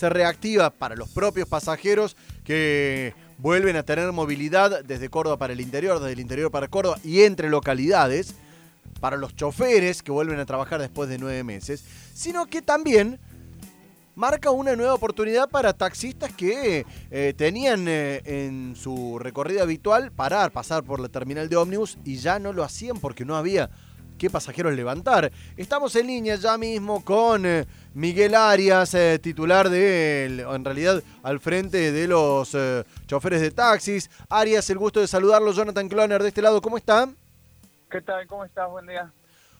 [0.00, 5.60] se reactiva para los propios pasajeros que vuelven a tener movilidad desde Córdoba para el
[5.60, 8.34] interior, desde el interior para Córdoba y entre localidades,
[8.98, 11.84] para los choferes que vuelven a trabajar después de nueve meses,
[12.14, 13.20] sino que también
[14.14, 20.50] marca una nueva oportunidad para taxistas que eh, tenían eh, en su recorrido habitual parar,
[20.50, 23.68] pasar por la terminal de ómnibus y ya no lo hacían porque no había
[24.20, 25.32] qué pasajeros levantar.
[25.56, 27.64] Estamos en línea ya mismo con eh,
[27.94, 32.54] Miguel Arias, titular de, en realidad, al frente de los
[33.06, 34.10] choferes de taxis.
[34.28, 35.52] Arias, el gusto de saludarlo.
[35.52, 37.08] Jonathan Cloner de este lado, ¿cómo está?
[37.90, 38.26] ¿Qué tal?
[38.26, 38.70] ¿Cómo estás?
[38.70, 39.10] Buen día.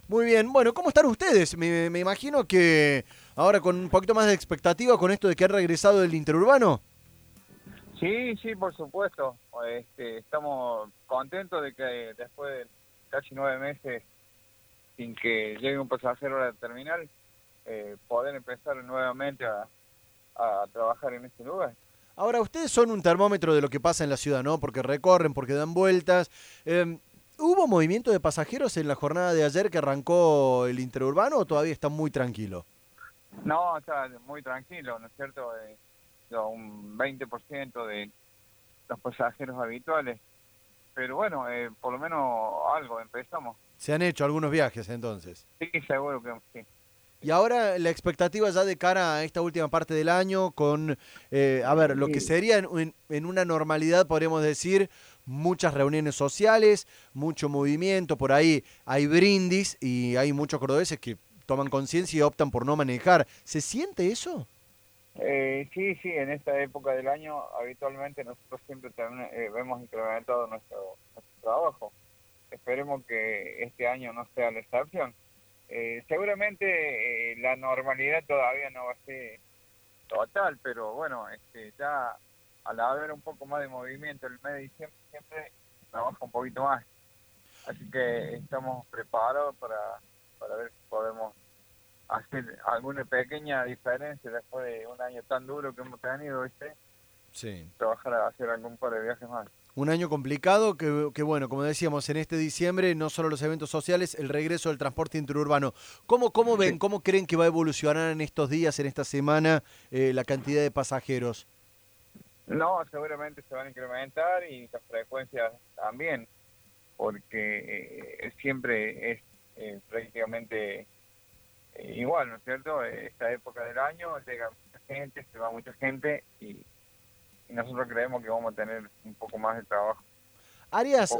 [0.07, 0.53] Muy bien.
[0.53, 1.57] Bueno, ¿cómo están ustedes?
[1.57, 3.05] me imagino que
[3.37, 6.83] ahora con un poquito más de expectativa con esto de que ha regresado del interurbano.
[7.99, 9.37] Sí, sí, por supuesto.
[9.69, 12.67] Este, estamos contentos de que después de
[13.11, 14.03] casi nueve meses
[15.01, 17.09] sin que llegue un pasajero a la terminal,
[17.65, 19.67] eh, poder empezar nuevamente a,
[20.73, 21.75] trabajar en este lugar.
[22.17, 24.59] Ahora, ustedes son un termómetro de lo que pasa en la ciudad, ¿no?
[24.59, 26.31] Porque recorren, porque dan vueltas.
[26.65, 26.99] Em,
[27.39, 31.73] ¿Hubo movimiento de pasajeros en la jornada de ayer que arrancó el interurbano o todavía
[31.73, 32.65] está muy tranquilo?
[33.45, 35.51] No, está muy tranquilo, ¿no es cierto?
[35.59, 35.77] Eh,
[36.37, 38.11] un 20% de
[38.89, 40.21] los pasajeros habituales.
[40.95, 43.57] Pero bueno, eh, por lo menos algo, empezamos.
[43.81, 45.47] ¿Se han hecho algunos viajes entonces?
[45.59, 46.67] Sí, seguro que sí.
[47.23, 50.99] Y ahora la expectativa ya de cara a esta última parte del año con,
[51.31, 54.91] eh, a ver, lo que sería en, en, una normalidad, podríamos decir,
[55.25, 61.71] muchas reuniones sociales, mucho movimiento, por ahí hay brindis y hay muchos cordobeses que toman
[61.71, 63.27] conciencia y optan por no manejar.
[63.45, 64.47] ¿Se siente eso?
[65.15, 68.91] Eh, sí, sí, en esta época del año habitualmente nosotros siempre
[69.33, 70.97] eh, vemos incrementado nuestro,
[71.41, 71.93] trabajo.
[72.81, 75.15] Esperemos que este año no sea la excepción.
[75.69, 79.39] Eh, seguramente la normalidad todavía no va a ser
[80.09, 82.17] total, pero bueno, este, ya
[82.65, 85.53] al haber un poco más de movimiento el mes de diciembre siempre
[85.91, 86.83] trabaja un poquito más.
[87.67, 89.77] Así que estamos preparados para,
[90.39, 91.35] para ver si podemos
[92.09, 96.73] hacer alguna pequeña diferencia después de un año tan duro que hemos tenido, ¿viste?
[97.33, 97.71] Sí.
[97.77, 99.47] Trabajar a hacer algún par de viajes más.
[99.81, 103.71] Un año complicado que, que, bueno, como decíamos, en este diciembre, no solo los eventos
[103.71, 105.73] sociales, el regreso del transporte interurbano.
[106.05, 109.63] ¿Cómo, cómo ven, cómo creen que va a evolucionar en estos días, en esta semana,
[109.91, 111.47] eh, la cantidad de pasajeros?
[112.47, 116.29] No, seguramente se van a incrementar y las frecuencias también,
[116.99, 119.21] porque eh, siempre es
[119.57, 120.87] eh, prácticamente
[121.83, 122.85] igual, ¿no es cierto?
[122.85, 126.59] Esta época del año llega mucha gente, se va mucha gente y,
[127.51, 130.03] nosotros creemos que vamos a tener un poco más de trabajo.
[130.71, 131.15] Arias,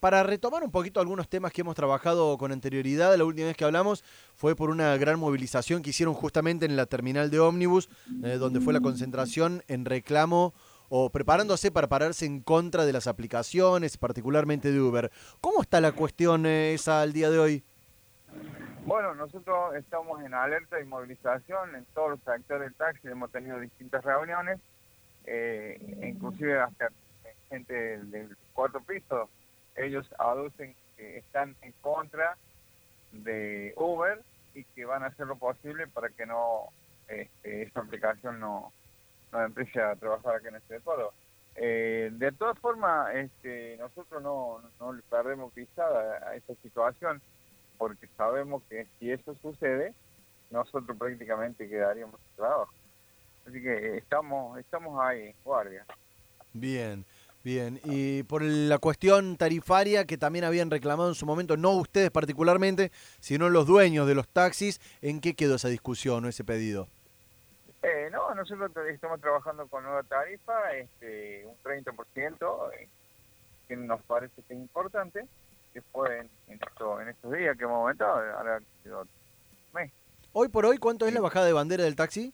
[0.00, 3.64] para, retomar un poquito algunos temas que hemos trabajado con anterioridad, la última vez que
[3.64, 4.02] hablamos
[4.34, 7.88] fue por una gran movilización que hicieron justamente en la terminal de ómnibus,
[8.24, 10.54] eh, donde fue la concentración en reclamo
[10.88, 15.10] o preparándose para pararse en contra de las aplicaciones, particularmente de Uber.
[15.40, 17.64] ¿Cómo está la cuestión eh, esa al día de hoy?
[18.84, 23.60] Bueno, nosotros estamos en alerta y movilización en todos los sectores del taxi, hemos tenido
[23.60, 24.58] distintas reuniones,
[25.24, 26.88] eh, inclusive hasta
[27.48, 29.30] gente del, cuarto piso,
[29.76, 32.36] ellos aducen que están en contra
[33.12, 34.20] de Uber
[34.52, 36.64] y que van a hacer lo posible para que no
[37.06, 38.72] este, esta aplicación no,
[39.30, 41.12] no empiece a trabajar aquí en este pueblo.
[41.54, 47.22] Eh, de todas formas, este, nosotros no, no le perdemos pisada a esta situación
[47.82, 49.92] porque sabemos que si eso sucede,
[50.50, 52.72] nosotros prácticamente quedaríamos sin trabajo.
[53.44, 55.84] Así que estamos, estamos ahí, guardia.
[56.52, 57.04] Bien,
[57.42, 57.80] bien.
[57.82, 62.92] Y por la cuestión tarifaria que también habían reclamado en su momento, no ustedes particularmente,
[63.18, 66.86] sino los dueños de los taxis, ¿en qué quedó esa discusión o ese pedido?
[67.82, 72.88] Eh, no, nosotros estamos trabajando con nueva tarifa, este, un 30%, eh,
[73.66, 75.26] que nos parece que es importante
[75.72, 78.60] que fue en, en estos días que hemos aumentado, ahora
[80.34, 82.32] Hoy por hoy, ¿cuánto es la bajada de bandera del taxi?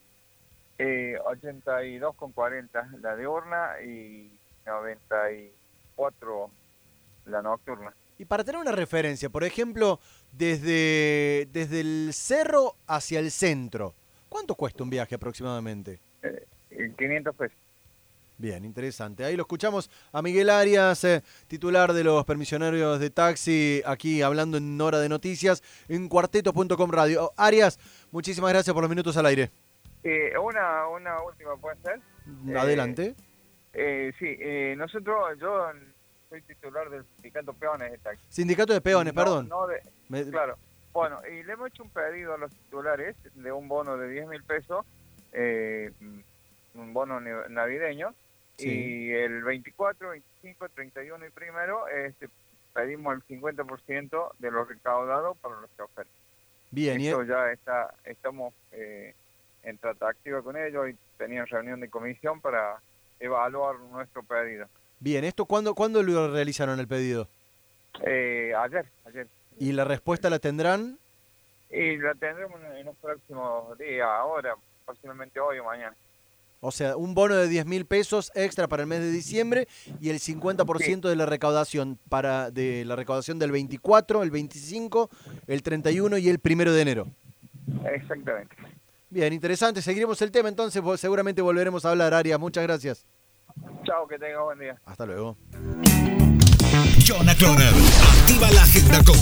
[0.78, 4.30] Eh, 82,40 la diurna y
[4.64, 6.50] 94
[7.26, 7.92] la nocturna.
[8.18, 9.98] Y para tener una referencia, por ejemplo,
[10.30, 13.94] desde, desde el cerro hacia el centro,
[14.28, 15.98] ¿cuánto cuesta un viaje aproximadamente?
[16.22, 16.46] Eh,
[16.96, 17.58] 500 pesos.
[18.38, 19.24] Bien, interesante.
[19.24, 24.56] Ahí lo escuchamos a Miguel Arias, eh, titular de los permisionarios de taxi, aquí hablando
[24.58, 27.32] en Hora de Noticias en cuarteto.com radio.
[27.36, 27.80] Arias,
[28.12, 29.50] muchísimas gracias por los minutos al aire.
[30.04, 32.00] Eh, una, una última, ¿puede ser?
[32.26, 33.16] Mm, adelante.
[33.74, 34.38] Eh, sí,
[34.76, 35.70] nosotros, yo
[36.30, 38.22] soy titular del Sindicato Peones de Taxi.
[38.28, 39.50] Sindicato de Peones, perdón.
[40.30, 40.56] Claro.
[40.92, 44.28] Bueno, y le hemos hecho un pedido a los titulares de un bono de 10
[44.28, 44.86] mil pesos
[45.32, 45.90] eh,
[46.74, 48.14] un bono navideño.
[48.58, 52.28] Y el 24, 25, 31 y primero este,
[52.74, 56.12] pedimos el 50% de lo recaudado para los choferes.
[56.70, 59.14] Bien, Esto ya está, estamos eh,
[59.62, 62.80] en tratativa con ellos y tenían reunión de comisión para
[63.20, 64.66] evaluar nuestro pedido.
[65.00, 67.28] Bien, ¿esto cuándo, cuándo lo realizaron el pedido?
[68.04, 69.26] Eh, ayer, ayer.
[69.58, 70.98] ¿Y la respuesta la tendrán?
[71.70, 75.94] Y la tendremos en los próximos días, ahora, posiblemente hoy o mañana.
[76.60, 79.68] O sea, un bono de 10 mil pesos extra para el mes de diciembre
[80.00, 85.08] y el 50% de la recaudación para de la recaudación del 24, el 25,
[85.46, 87.06] el 31 y el 1 de enero.
[87.92, 88.56] Exactamente.
[89.10, 89.82] Bien, interesante.
[89.82, 90.82] Seguiremos el tema entonces.
[91.00, 92.38] Seguramente volveremos a hablar, Arias.
[92.38, 93.06] Muchas gracias.
[93.84, 94.76] Chao, que tenga buen día.
[94.84, 95.36] Hasta luego.
[97.06, 99.16] Jonah activa la agenda con